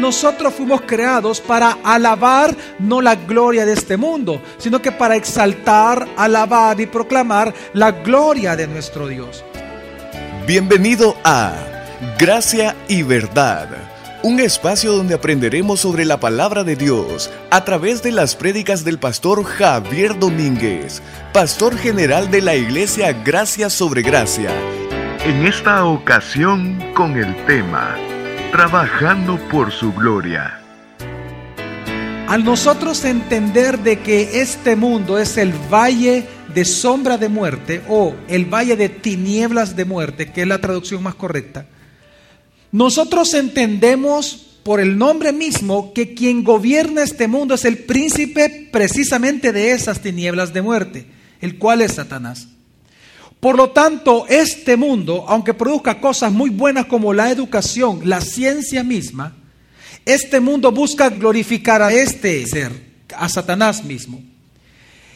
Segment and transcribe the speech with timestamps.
[0.00, 6.08] nosotros fuimos creados para alabar no la gloria de este mundo, sino que para exaltar,
[6.16, 9.44] alabar y proclamar la gloria de nuestro Dios.
[10.46, 11.52] Bienvenido a
[12.18, 13.68] Gracia y Verdad,
[14.22, 18.98] un espacio donde aprenderemos sobre la palabra de Dios a través de las prédicas del
[18.98, 21.02] pastor Javier Domínguez,
[21.34, 24.50] pastor general de la iglesia Gracia sobre Gracia.
[25.24, 27.96] En esta ocasión con el tema
[28.50, 30.60] trabajando por su gloria.
[32.26, 38.14] Al nosotros entender de que este mundo es el valle de sombra de muerte o
[38.28, 41.66] el valle de tinieblas de muerte, que es la traducción más correcta,
[42.72, 49.52] nosotros entendemos por el nombre mismo que quien gobierna este mundo es el príncipe precisamente
[49.52, 51.06] de esas tinieblas de muerte,
[51.40, 52.48] el cual es Satanás.
[53.40, 58.84] Por lo tanto, este mundo, aunque produzca cosas muy buenas como la educación, la ciencia
[58.84, 59.34] misma,
[60.04, 62.70] este mundo busca glorificar a este ser,
[63.16, 64.22] a Satanás mismo.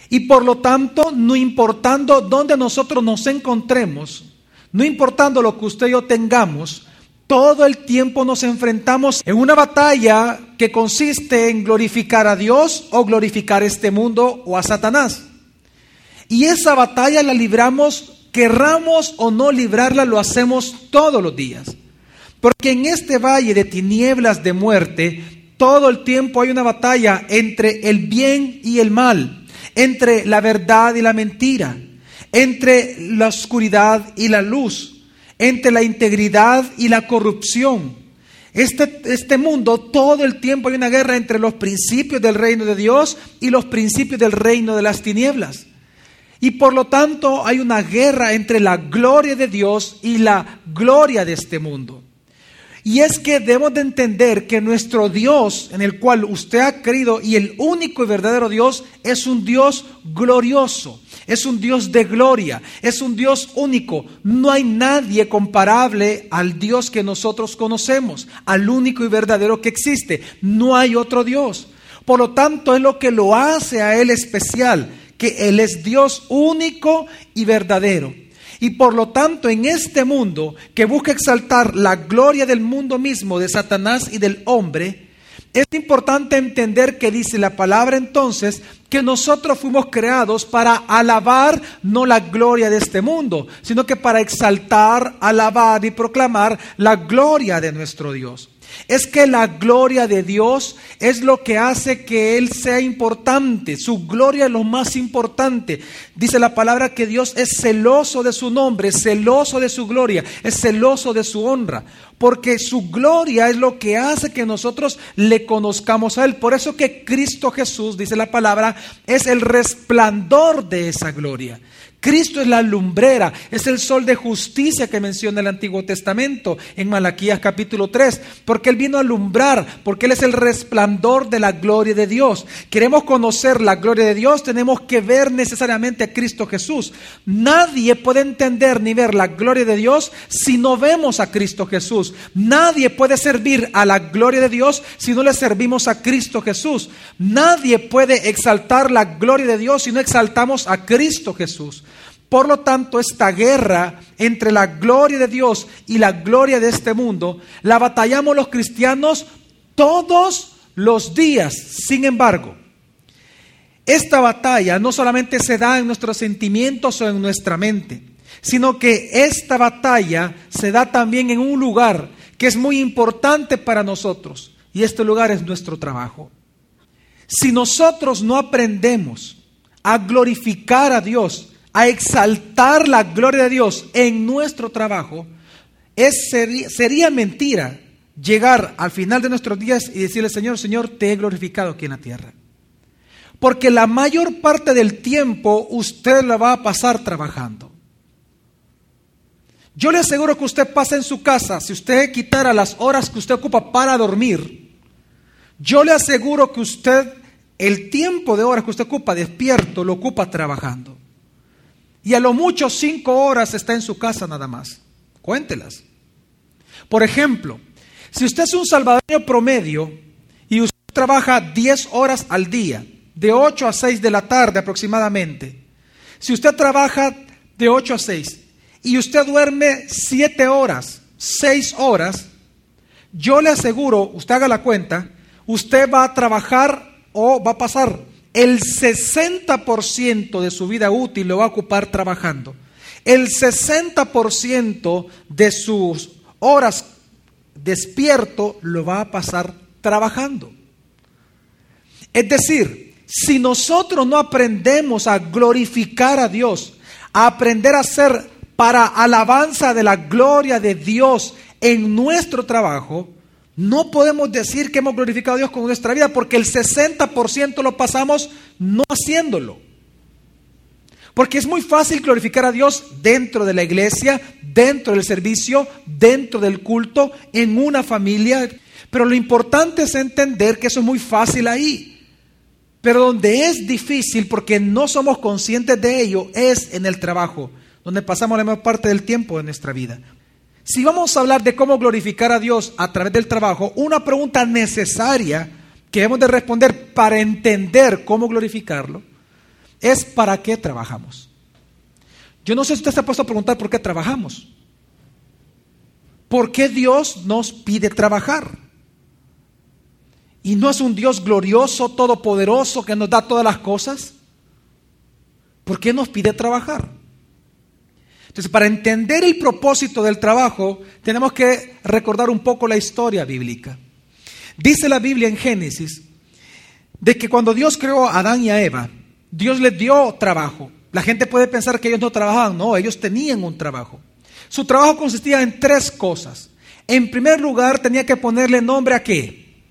[0.09, 4.25] Y por lo tanto, no importando dónde nosotros nos encontremos,
[4.73, 6.87] no importando lo que usted y yo tengamos,
[7.27, 13.05] todo el tiempo nos enfrentamos en una batalla que consiste en glorificar a Dios o
[13.05, 15.25] glorificar este mundo o a Satanás.
[16.29, 21.77] Y esa batalla la libramos querramos o no librarla, lo hacemos todos los días.
[22.41, 25.23] Porque en este valle de tinieblas de muerte,
[25.57, 30.97] todo el tiempo hay una batalla entre el bien y el mal, entre la verdad
[30.97, 31.77] y la mentira,
[32.33, 35.05] entre la oscuridad y la luz,
[35.39, 37.95] entre la integridad y la corrupción.
[38.53, 42.75] Este, este mundo, todo el tiempo hay una guerra entre los principios del reino de
[42.75, 45.67] Dios y los principios del reino de las tinieblas.
[46.45, 51.25] Y por lo tanto hay una guerra entre la gloria de Dios y la gloria
[51.25, 52.03] de este mundo.
[52.83, 57.23] Y es que debemos de entender que nuestro Dios, en el cual usted ha creído,
[57.23, 62.61] y el único y verdadero Dios, es un Dios glorioso, es un Dios de gloria,
[62.83, 64.05] es un Dios único.
[64.23, 70.21] No hay nadie comparable al Dios que nosotros conocemos, al único y verdadero que existe.
[70.43, 71.69] No hay otro Dios.
[72.05, 76.25] Por lo tanto, es lo que lo hace a Él especial que Él es Dios
[76.29, 78.15] único y verdadero.
[78.61, 83.39] Y por lo tanto, en este mundo que busca exaltar la gloria del mundo mismo,
[83.39, 85.05] de Satanás y del hombre,
[85.53, 92.07] es importante entender que dice la palabra entonces que nosotros fuimos creados para alabar no
[92.07, 97.73] la gloria de este mundo, sino que para exaltar, alabar y proclamar la gloria de
[97.73, 98.51] nuestro Dios.
[98.89, 103.77] Es que la gloria de Dios es lo que hace que Él sea importante.
[103.77, 105.81] Su gloria es lo más importante.
[106.15, 110.61] Dice la palabra que Dios es celoso de su nombre, celoso de su gloria, es
[110.61, 111.85] celoso de su honra.
[112.19, 116.37] Porque su gloria es lo que hace que nosotros le conozcamos a Él.
[116.37, 121.61] Por eso que Cristo Jesús, dice la palabra, es el resplandor de esa gloria.
[122.05, 126.91] Cristo es la lumbrera, es el sol de justicia que menciona el Antiguo Testamento en
[126.91, 131.53] Malaquías capítulo 3, porque Él vino a alumbrar, porque Él es el resplandor de la
[131.53, 132.45] gloria de Dios.
[132.69, 136.93] Queremos conocer la gloria de Dios, tenemos que ver necesariamente a Cristo Jesús.
[137.25, 142.13] Nadie puede entender ni ver la gloria de Dios si no vemos a Cristo Jesús.
[142.35, 146.91] Nadie puede servir a la gloria de Dios si no le servimos a Cristo Jesús.
[147.19, 151.83] Nadie puede exaltar la gloria de Dios si no exaltamos a Cristo Jesús.
[152.35, 156.93] Por lo tanto, esta guerra entre la gloria de Dios y la gloria de este
[156.93, 159.27] mundo, la batallamos los cristianos
[159.77, 161.55] todos los días.
[161.55, 162.57] Sin embargo,
[163.87, 168.03] esta batalla no solamente se da en nuestros sentimientos o en nuestra mente,
[168.41, 173.85] sino que esta batalla se da también en un lugar que es muy importante para
[173.85, 176.33] nosotros, y este lugar es nuestro trabajo.
[177.29, 179.37] Si nosotros no aprendemos
[179.85, 185.27] a glorificar a Dios, a exaltar la gloria de Dios en nuestro trabajo,
[185.97, 187.81] es, sería, mentira
[188.21, 191.91] llegar al final de nuestros días y decirle, Señor, Señor, te he glorificado aquí en
[191.91, 192.33] la tierra.
[193.41, 197.73] Porque la mayor parte del tiempo usted la va a pasar trabajando.
[199.75, 203.19] Yo le aseguro que usted pasa en su casa, si usted quitara las horas que
[203.19, 204.79] usted ocupa para dormir,
[205.59, 207.13] yo le aseguro que usted,
[207.59, 210.94] el tiempo de horas que usted ocupa despierto, lo ocupa trabajando.
[212.05, 214.81] Y a lo mucho cinco horas está en su casa nada más.
[215.23, 215.83] Cuéntelas.
[216.89, 217.59] Por ejemplo,
[218.11, 219.91] si usted es un salvadoreño promedio
[220.49, 222.85] y usted trabaja 10 horas al día,
[223.15, 225.65] de 8 a 6 de la tarde aproximadamente,
[226.19, 227.17] si usted trabaja
[227.57, 228.41] de 8 a 6
[228.83, 232.27] y usted duerme 7 horas, 6 horas,
[233.13, 235.11] yo le aseguro, usted haga la cuenta,
[235.47, 237.99] usted va a trabajar o va a pasar
[238.35, 242.55] el 60% de su vida útil lo va a ocupar trabajando.
[243.05, 246.11] El 60% de sus
[246.41, 246.85] horas
[247.55, 250.53] despierto lo va a pasar trabajando.
[252.13, 256.75] Es decir, si nosotros no aprendemos a glorificar a Dios,
[257.13, 263.14] a aprender a ser para alabanza de la gloria de Dios en nuestro trabajo,
[263.57, 267.77] no podemos decir que hemos glorificado a Dios con nuestra vida porque el 60% lo
[267.77, 269.59] pasamos no haciéndolo.
[271.15, 276.41] Porque es muy fácil glorificar a Dios dentro de la iglesia, dentro del servicio, dentro
[276.41, 278.49] del culto, en una familia.
[278.91, 282.05] Pero lo importante es entender que eso es muy fácil ahí.
[282.81, 287.53] Pero donde es difícil, porque no somos conscientes de ello, es en el trabajo,
[287.85, 290.01] donde pasamos la mayor parte del tiempo de nuestra vida.
[290.65, 294.47] Si vamos a hablar de cómo glorificar a Dios a través del trabajo, una pregunta
[294.47, 295.51] necesaria
[295.91, 299.03] que hemos de responder para entender cómo glorificarlo
[299.81, 301.29] es ¿para qué trabajamos?
[302.45, 304.49] Yo no sé si usted se ha puesto a preguntar por qué trabajamos.
[306.29, 308.59] ¿Por qué Dios nos pide trabajar?
[310.43, 314.15] Y no es un Dios glorioso, todopoderoso, que nos da todas las cosas.
[315.65, 316.91] ¿Por qué nos pide trabajar?
[318.35, 323.79] Entonces, para entender el propósito del trabajo, tenemos que recordar un poco la historia bíblica.
[324.57, 326.03] Dice la Biblia en Génesis
[326.99, 328.91] de que cuando Dios creó a Adán y a Eva,
[329.31, 330.73] Dios les dio trabajo.
[330.91, 334.01] La gente puede pensar que ellos no trabajaban, no, ellos tenían un trabajo.
[334.49, 336.51] Su trabajo consistía en tres cosas.
[336.89, 339.63] En primer lugar, tenía que ponerle nombre a qué?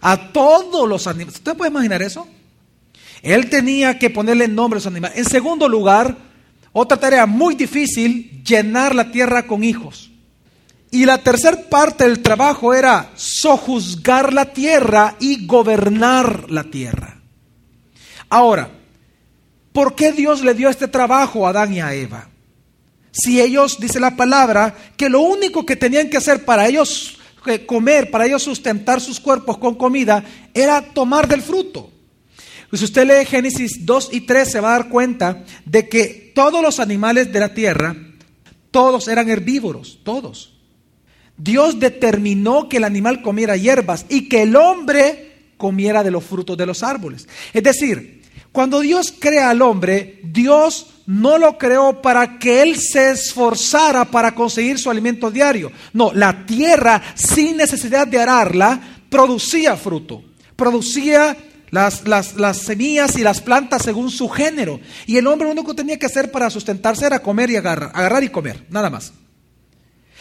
[0.00, 1.34] A todos los animales.
[1.34, 2.28] ¿Usted puede imaginar eso?
[3.22, 5.18] Él tenía que ponerle nombre a los animales.
[5.18, 6.16] En segundo lugar,
[6.76, 10.10] otra tarea muy difícil, llenar la tierra con hijos.
[10.90, 17.20] Y la tercera parte del trabajo era sojuzgar la tierra y gobernar la tierra.
[18.28, 18.70] Ahora,
[19.72, 22.28] ¿por qué Dios le dio este trabajo a Adán y a Eva?
[23.12, 27.64] Si ellos, dice la palabra, que lo único que tenían que hacer para ellos eh,
[27.64, 31.92] comer, para ellos sustentar sus cuerpos con comida, era tomar del fruto.
[32.74, 36.32] Pues si usted lee Génesis 2 y 3 se va a dar cuenta de que
[36.34, 37.94] todos los animales de la tierra,
[38.72, 40.58] todos eran herbívoros, todos.
[41.36, 46.56] Dios determinó que el animal comiera hierbas y que el hombre comiera de los frutos
[46.56, 47.28] de los árboles.
[47.52, 53.12] Es decir, cuando Dios crea al hombre, Dios no lo creó para que él se
[53.12, 55.70] esforzara para conseguir su alimento diario.
[55.92, 60.24] No, la tierra, sin necesidad de ararla, producía fruto,
[60.56, 61.36] producía
[61.74, 64.80] las, las, semillas y las plantas según su género.
[65.06, 67.90] Y el hombre lo único que tenía que hacer para sustentarse era comer y agarrar,
[67.94, 69.12] agarrar y comer, nada más.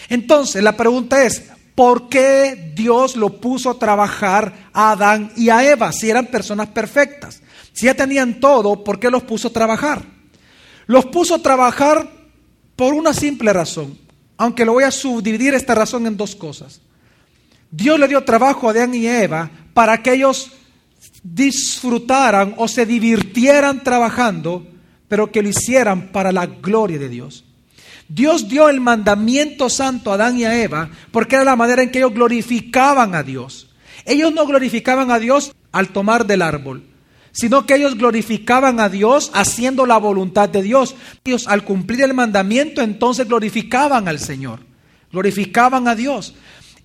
[0.09, 1.43] Entonces la pregunta es,
[1.75, 6.69] ¿por qué Dios lo puso a trabajar a Adán y a Eva si eran personas
[6.69, 7.41] perfectas?
[7.71, 10.03] Si ya tenían todo, ¿por qué los puso a trabajar?
[10.87, 12.09] Los puso a trabajar
[12.75, 13.97] por una simple razón,
[14.37, 16.81] aunque lo voy a subdividir esta razón en dos cosas.
[17.69, 20.51] Dios le dio trabajo a Adán y Eva para que ellos
[21.23, 24.65] disfrutaran o se divirtieran trabajando,
[25.07, 27.45] pero que lo hicieran para la gloria de Dios.
[28.07, 31.89] Dios dio el mandamiento santo a Adán y a Eva porque era la manera en
[31.89, 33.69] que ellos glorificaban a Dios.
[34.05, 36.83] Ellos no glorificaban a Dios al tomar del árbol,
[37.31, 40.95] sino que ellos glorificaban a Dios haciendo la voluntad de Dios.
[41.23, 44.59] Ellos al cumplir el mandamiento entonces glorificaban al Señor,
[45.11, 46.35] glorificaban a Dios.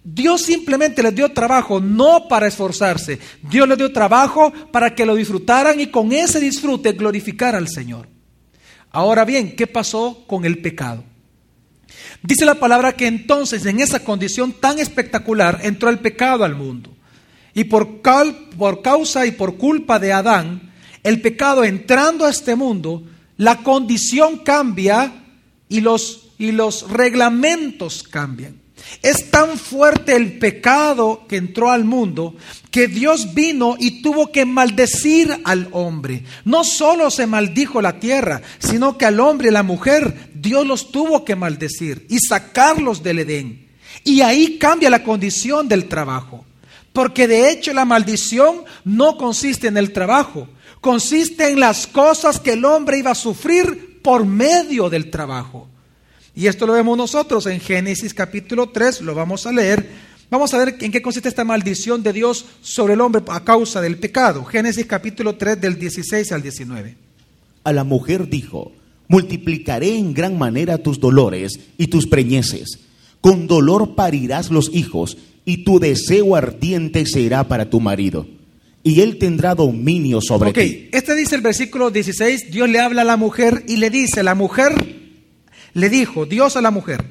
[0.05, 5.15] Dios simplemente les dio trabajo no para esforzarse, Dios les dio trabajo para que lo
[5.15, 8.09] disfrutaran y con ese disfrute glorificar al Señor.
[8.91, 11.05] Ahora bien, ¿qué pasó con el pecado?
[12.23, 16.95] Dice la palabra que entonces en esa condición tan espectacular entró el pecado al mundo.
[17.55, 23.05] Y por, por causa y por culpa de Adán, el pecado entrando a este mundo,
[23.37, 25.25] la condición cambia
[25.69, 28.61] y los, y los reglamentos cambian.
[29.03, 32.35] Es tan fuerte el pecado que entró al mundo
[32.71, 36.25] que Dios vino y tuvo que maldecir al hombre.
[36.45, 40.91] No solo se maldijo la tierra, sino que al hombre y la mujer Dios los
[40.91, 43.69] tuvo que maldecir y sacarlos del Edén.
[44.05, 46.45] Y ahí cambia la condición del trabajo.
[46.93, 50.49] Porque de hecho la maldición no consiste en el trabajo,
[50.81, 55.69] consiste en las cosas que el hombre iba a sufrir por medio del trabajo.
[56.39, 59.85] Y esto lo vemos nosotros en Génesis capítulo 3, lo vamos a leer.
[60.31, 63.81] Vamos a ver en qué consiste esta maldición de Dios sobre el hombre a causa
[63.81, 64.45] del pecado.
[64.45, 66.97] Génesis capítulo 3 del 16 al 19.
[67.65, 68.71] A la mujer dijo,
[69.09, 72.79] multiplicaré en gran manera tus dolores y tus preñeces.
[73.21, 78.29] Con dolor parirás los hijos y tu deseo ardiente será para tu marido,
[78.85, 80.89] y él tendrá dominio sobre Ok, ti.
[80.93, 84.37] este dice el versículo 16, Dios le habla a la mujer y le dice, la
[84.37, 85.08] mujer
[85.75, 87.05] le dijo, Dios a la mujer,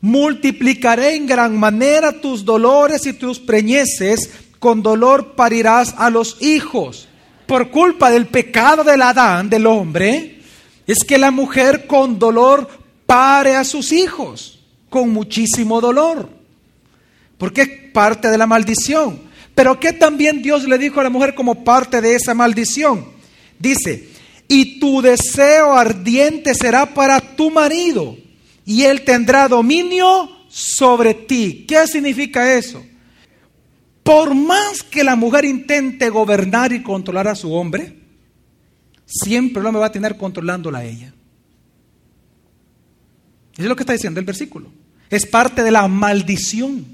[0.00, 7.08] multiplicaré en gran manera tus dolores y tus preñeces, con dolor parirás a los hijos.
[7.46, 10.40] Por culpa del pecado del Adán, del hombre,
[10.86, 12.68] es que la mujer con dolor
[13.06, 16.28] pare a sus hijos, con muchísimo dolor,
[17.38, 19.20] porque es parte de la maldición.
[19.54, 23.06] Pero que también Dios le dijo a la mujer como parte de esa maldición.
[23.58, 24.08] Dice,
[24.48, 28.16] y tu deseo ardiente será para tu marido,
[28.64, 31.64] y él tendrá dominio sobre ti.
[31.66, 32.84] ¿Qué significa eso?
[34.02, 37.98] Por más que la mujer intente gobernar y controlar a su hombre,
[39.06, 41.14] siempre el hombre va a tener controlándola a ella.
[43.54, 44.70] Eso es lo que está diciendo el versículo.
[45.08, 46.84] Es parte de la maldición.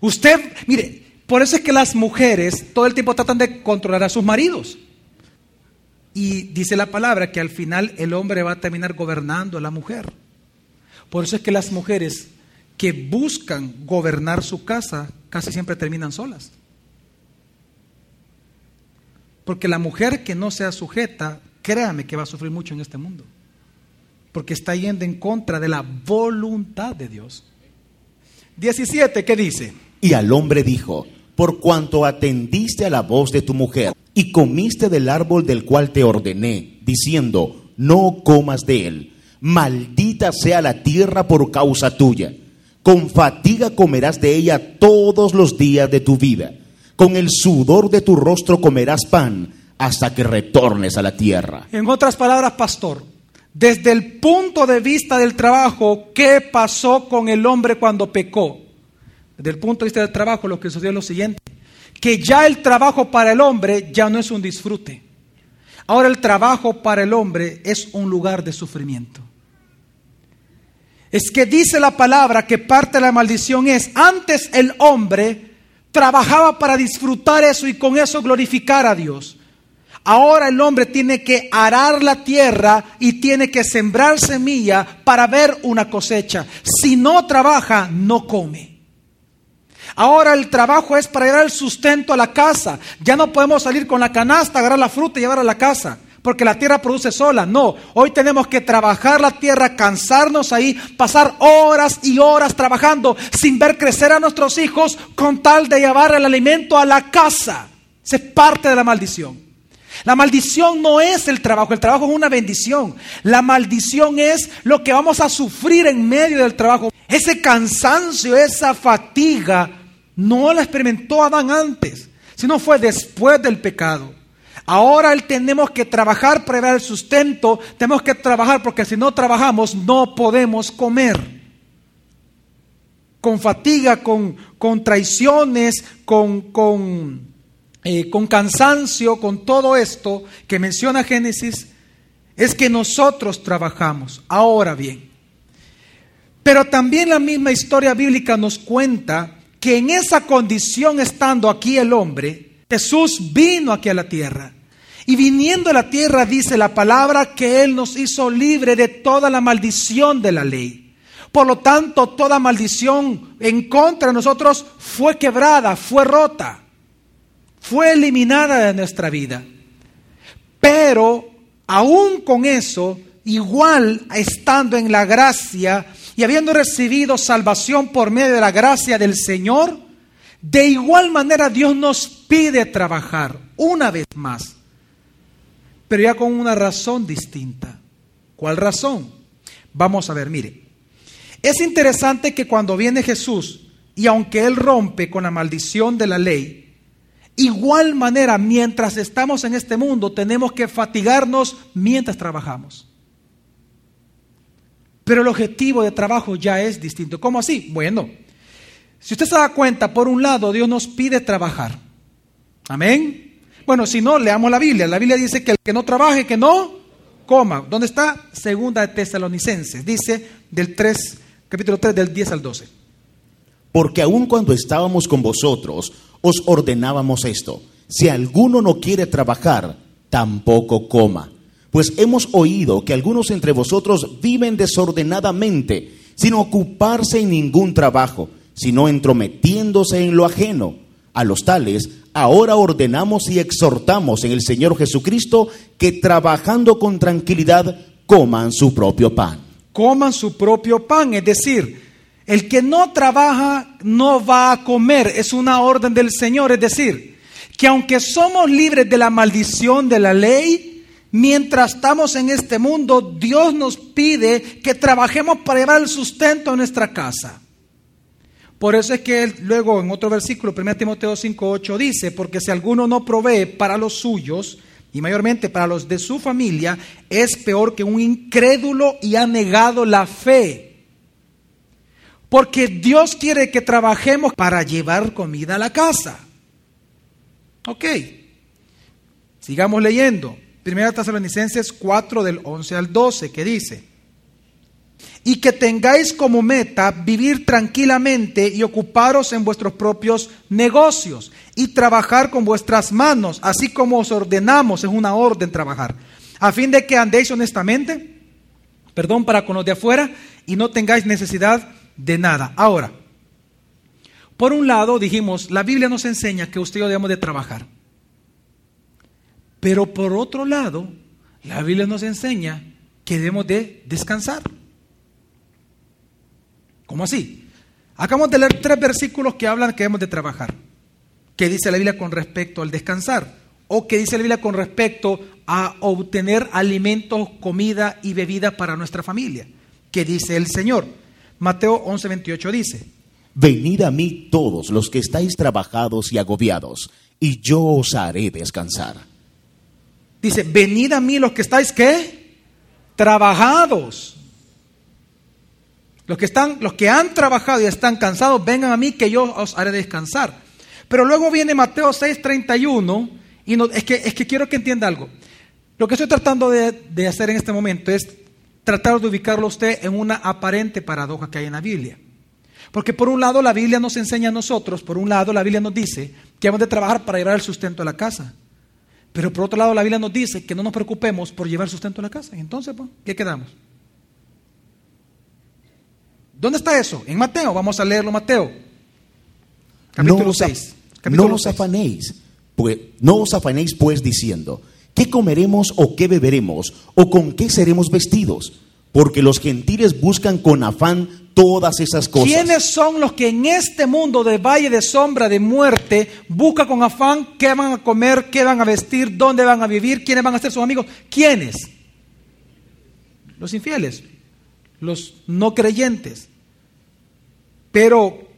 [0.00, 4.08] Usted, mire, por eso es que las mujeres todo el tiempo tratan de controlar a
[4.08, 4.78] sus maridos.
[6.14, 9.72] Y dice la palabra que al final el hombre va a terminar gobernando a la
[9.72, 10.12] mujer.
[11.10, 12.28] Por eso es que las mujeres
[12.76, 16.52] que buscan gobernar su casa casi siempre terminan solas.
[19.44, 22.96] Porque la mujer que no sea sujeta, créame que va a sufrir mucho en este
[22.96, 23.24] mundo.
[24.30, 27.44] Porque está yendo en contra de la voluntad de Dios.
[28.56, 29.72] 17, ¿qué dice?
[30.00, 34.88] Y al hombre dijo, por cuanto atendiste a la voz de tu mujer y comiste
[34.88, 41.28] del árbol del cual te ordené, diciendo, no comas de él, maldita sea la tierra
[41.28, 42.32] por causa tuya.
[42.82, 46.52] Con fatiga comerás de ella todos los días de tu vida.
[46.96, 51.66] Con el sudor de tu rostro comerás pan hasta que retornes a la tierra.
[51.72, 53.02] En otras palabras, pastor,
[53.52, 58.58] desde el punto de vista del trabajo, ¿qué pasó con el hombre cuando pecó?
[59.36, 61.40] Desde el punto de vista del trabajo, lo que sucedió es lo siguiente,
[62.00, 65.02] que ya el trabajo para el hombre ya no es un disfrute.
[65.86, 69.20] Ahora el trabajo para el hombre es un lugar de sufrimiento.
[71.10, 75.52] Es que dice la palabra que parte de la maldición es, antes el hombre
[75.92, 79.38] trabajaba para disfrutar eso y con eso glorificar a Dios.
[80.02, 85.56] Ahora el hombre tiene que arar la tierra y tiene que sembrar semilla para ver
[85.62, 86.46] una cosecha.
[86.62, 88.73] Si no trabaja, no come.
[89.96, 92.78] Ahora el trabajo es para llevar el sustento a la casa.
[93.00, 95.98] Ya no podemos salir con la canasta, agarrar la fruta y llevar a la casa,
[96.22, 97.46] porque la tierra produce sola.
[97.46, 103.58] No, hoy tenemos que trabajar la tierra, cansarnos ahí, pasar horas y horas trabajando sin
[103.58, 107.68] ver crecer a nuestros hijos con tal de llevar el alimento a la casa.
[108.04, 109.44] Esa es parte de la maldición.
[110.02, 112.96] La maldición no es el trabajo, el trabajo es una bendición.
[113.22, 116.90] La maldición es lo que vamos a sufrir en medio del trabajo.
[117.14, 119.70] Ese cansancio, esa fatiga,
[120.16, 124.12] no la experimentó Adán antes, sino fue después del pecado.
[124.66, 130.16] Ahora tenemos que trabajar para el sustento, tenemos que trabajar porque si no trabajamos no
[130.16, 131.16] podemos comer.
[133.20, 137.28] Con fatiga, con, con traiciones, con, con,
[137.84, 141.68] eh, con cansancio, con todo esto que menciona Génesis,
[142.36, 144.20] es que nosotros trabajamos.
[144.26, 145.13] Ahora bien,
[146.44, 151.94] pero también la misma historia bíblica nos cuenta que en esa condición estando aquí el
[151.94, 154.52] hombre, Jesús vino aquí a la tierra.
[155.06, 159.30] Y viniendo a la tierra dice la palabra que Él nos hizo libre de toda
[159.30, 160.94] la maldición de la ley.
[161.32, 166.62] Por lo tanto, toda maldición en contra de nosotros fue quebrada, fue rota,
[167.58, 169.42] fue eliminada de nuestra vida.
[170.60, 171.26] Pero
[171.66, 178.40] aún con eso, igual estando en la gracia y habiendo recibido salvación por medio de
[178.40, 179.78] la gracia del Señor,
[180.40, 184.54] de igual manera Dios nos pide trabajar una vez más,
[185.88, 187.80] pero ya con una razón distinta.
[188.36, 189.10] ¿Cuál razón?
[189.72, 190.64] Vamos a ver, mire.
[191.42, 196.18] Es interesante que cuando viene Jesús y aunque Él rompe con la maldición de la
[196.18, 196.74] ley,
[197.36, 202.88] igual manera mientras estamos en este mundo tenemos que fatigarnos mientras trabajamos.
[205.04, 207.20] Pero el objetivo de trabajo ya es distinto.
[207.20, 207.68] ¿Cómo así?
[207.70, 208.08] Bueno,
[208.98, 211.78] si usted se da cuenta, por un lado Dios nos pide trabajar.
[212.68, 213.40] Amén.
[213.66, 214.86] Bueno, si no, leamos la Biblia.
[214.86, 216.72] La Biblia dice que el que no trabaje, que no
[217.26, 217.64] coma.
[217.68, 218.28] ¿Dónde está?
[218.32, 219.84] Segunda de Tesalonicenses.
[219.84, 221.18] Dice del 3,
[221.48, 222.68] capítulo 3, del 10 al 12.
[223.72, 227.62] Porque aun cuando estábamos con vosotros, os ordenábamos esto.
[227.88, 229.76] Si alguno no quiere trabajar,
[230.08, 231.30] tampoco coma.
[231.74, 238.86] Pues hemos oído que algunos entre vosotros viven desordenadamente, sin ocuparse en ningún trabajo, sino
[238.86, 240.76] entrometiéndose en lo ajeno.
[241.14, 247.76] A los tales, ahora ordenamos y exhortamos en el Señor Jesucristo que trabajando con tranquilidad
[248.06, 249.40] coman su propio pan.
[249.72, 251.82] Coman su propio pan, es decir,
[252.24, 257.16] el que no trabaja no va a comer, es una orden del Señor, es decir,
[257.58, 260.70] que aunque somos libres de la maldición de la ley,
[261.14, 266.56] mientras estamos en este mundo, Dios nos pide que trabajemos para llevar el sustento a
[266.56, 267.40] nuestra casa.
[268.58, 272.50] Por eso es que él, luego en otro versículo, 1 Timoteo 5:8 dice, porque si
[272.50, 274.58] alguno no provee para los suyos,
[274.92, 276.76] y mayormente para los de su familia,
[277.08, 280.86] es peor que un incrédulo y ha negado la fe.
[282.28, 286.18] Porque Dios quiere que trabajemos para llevar comida a la casa.
[287.68, 287.84] Ok.
[289.38, 290.38] Sigamos leyendo.
[290.64, 293.84] Primera Tesalonicenses 4 del 11 al 12, que dice,
[295.22, 302.30] y que tengáis como meta vivir tranquilamente y ocuparos en vuestros propios negocios y trabajar
[302.30, 305.94] con vuestras manos, así como os ordenamos, es una orden trabajar,
[306.40, 308.22] a fin de que andéis honestamente,
[308.94, 310.10] perdón, para con los de afuera
[310.46, 312.54] y no tengáis necesidad de nada.
[312.56, 312.90] Ahora,
[314.38, 317.66] por un lado dijimos, la Biblia nos enseña que usted y yo debemos de trabajar,
[319.64, 320.86] pero por otro lado,
[321.42, 322.62] la Biblia nos enseña
[323.02, 324.42] que debemos de descansar.
[326.84, 327.48] ¿Cómo así?
[327.96, 330.52] Acabamos de leer tres versículos que hablan que debemos de trabajar.
[331.34, 333.38] ¿Qué dice la Biblia con respecto al descansar?
[333.68, 339.02] ¿O qué dice la Biblia con respecto a obtener alimentos, comida y bebida para nuestra
[339.02, 339.48] familia?
[339.90, 340.84] ¿Qué dice el Señor?
[341.38, 342.86] Mateo 11, 28 dice,
[343.34, 349.13] Venid a mí todos los que estáis trabajados y agobiados, y yo os haré descansar.
[350.24, 352.38] Dice, venid a mí los que estáis qué?
[352.96, 354.14] Trabajados
[356.06, 359.24] los que, están, los que han trabajado y están cansados, vengan a mí que yo
[359.34, 360.34] os haré descansar.
[360.88, 363.10] Pero luego viene Mateo 6:31
[363.46, 365.08] y no, es, que, es que quiero que entienda algo.
[365.78, 368.06] Lo que estoy tratando de, de hacer en este momento es
[368.64, 371.98] tratar de ubicarlo a usted en una aparente paradoja que hay en la Biblia.
[372.70, 375.60] Porque por un lado la Biblia nos enseña a nosotros, por un lado la Biblia
[375.60, 378.34] nos dice que hemos de trabajar para llevar el sustento a la casa.
[379.14, 382.00] Pero por otro lado la Biblia nos dice que no nos preocupemos por llevar sustento
[382.00, 382.36] a la casa.
[382.36, 383.46] Entonces, pues, ¿qué quedamos?
[386.38, 387.00] ¿Dónde está eso?
[387.06, 388.50] En Mateo, vamos a leerlo Mateo.
[389.92, 390.74] Capítulo no 6.
[391.10, 392.12] no os afanéis,
[392.56, 394.60] pues, no os afanéis pues diciendo,
[394.94, 398.54] ¿qué comeremos o qué beberemos o con qué seremos vestidos?
[398.90, 402.28] Porque los gentiles buscan con afán todas esas cosas.
[402.28, 406.82] ¿Quiénes son los que en este mundo de valle de sombra de muerte buscan con
[406.82, 410.34] afán qué van a comer, qué van a vestir, dónde van a vivir, quiénes van
[410.34, 410.86] a ser sus amigos?
[411.10, 411.56] ¿Quiénes?
[413.38, 414.04] Los infieles,
[414.80, 416.28] los no creyentes.
[417.72, 418.28] Pero,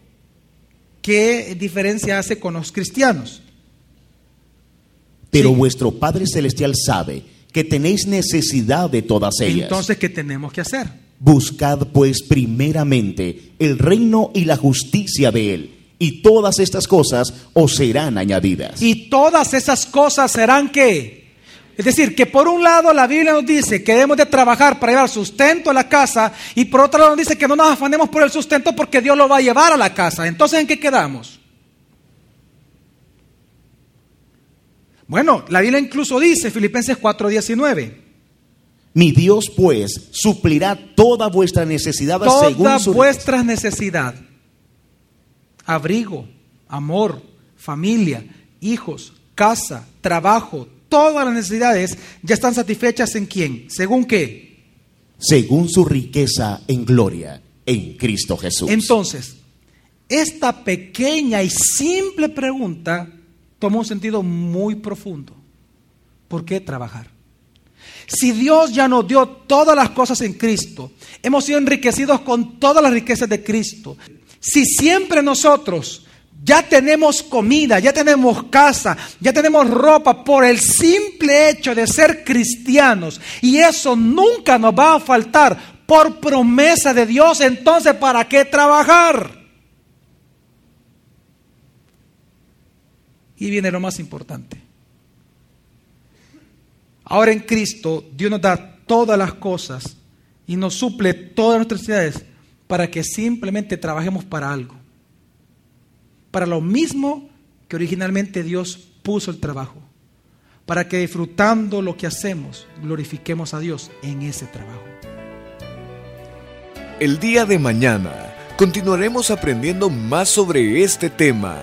[1.03, 3.43] ¿qué diferencia hace con los cristianos?
[5.31, 9.65] Pero vuestro Padre Celestial sabe que tenéis necesidad de todas ellas.
[9.65, 11.06] Entonces, ¿qué tenemos que hacer?
[11.19, 17.77] Buscad pues primeramente el reino y la justicia de Él, y todas estas cosas os
[17.77, 18.83] serán añadidas.
[18.83, 21.27] Y todas esas cosas serán qué?
[21.77, 24.93] Es decir, que por un lado la Biblia nos dice que debemos de trabajar para
[24.93, 28.09] llevar sustento a la casa y por otro lado nos dice que no nos afanemos
[28.09, 30.27] por el sustento porque Dios lo va a llevar a la casa.
[30.27, 31.39] Entonces, ¿en qué quedamos?
[35.07, 38.06] Bueno, la Biblia incluso dice, Filipenses 4:19.
[38.97, 44.15] Mi Dios pues suplirá toda vuestra necesidad toda según su vuestra necesidad.
[45.67, 46.27] Abrigo,
[46.67, 47.21] amor,
[47.59, 48.27] familia,
[48.59, 53.67] hijos, casa, trabajo, todas las necesidades ya están satisfechas en quién?
[53.69, 54.65] ¿Según qué?
[55.19, 58.71] Según su riqueza en gloria en Cristo Jesús.
[58.71, 59.37] Entonces,
[60.09, 63.11] esta pequeña y simple pregunta
[63.59, 65.35] toma un sentido muy profundo.
[66.29, 67.16] ¿Por qué trabajar?
[68.07, 70.93] Si Dios ya nos dio todas las cosas en Cristo,
[71.23, 73.97] hemos sido enriquecidos con todas las riquezas de Cristo.
[74.39, 76.07] Si siempre nosotros
[76.43, 82.23] ya tenemos comida, ya tenemos casa, ya tenemos ropa por el simple hecho de ser
[82.23, 83.21] cristianos.
[83.43, 87.41] Y eso nunca nos va a faltar por promesa de Dios.
[87.41, 89.45] Entonces, ¿para qué trabajar?
[93.39, 94.66] Y viene lo más importante.
[97.07, 99.97] Ahora en Cristo Dios nos da todas las cosas
[100.47, 102.25] y nos suple todas nuestras necesidades
[102.67, 104.77] para que simplemente trabajemos para algo
[106.37, 107.31] para lo mismo
[107.67, 109.77] que originalmente Dios puso el trabajo,
[110.67, 114.85] para que disfrutando lo que hacemos, glorifiquemos a Dios en ese trabajo.
[117.01, 121.57] El día de mañana continuaremos aprendiendo más sobre este tema.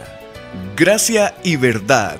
[0.75, 2.19] Gracia y verdad,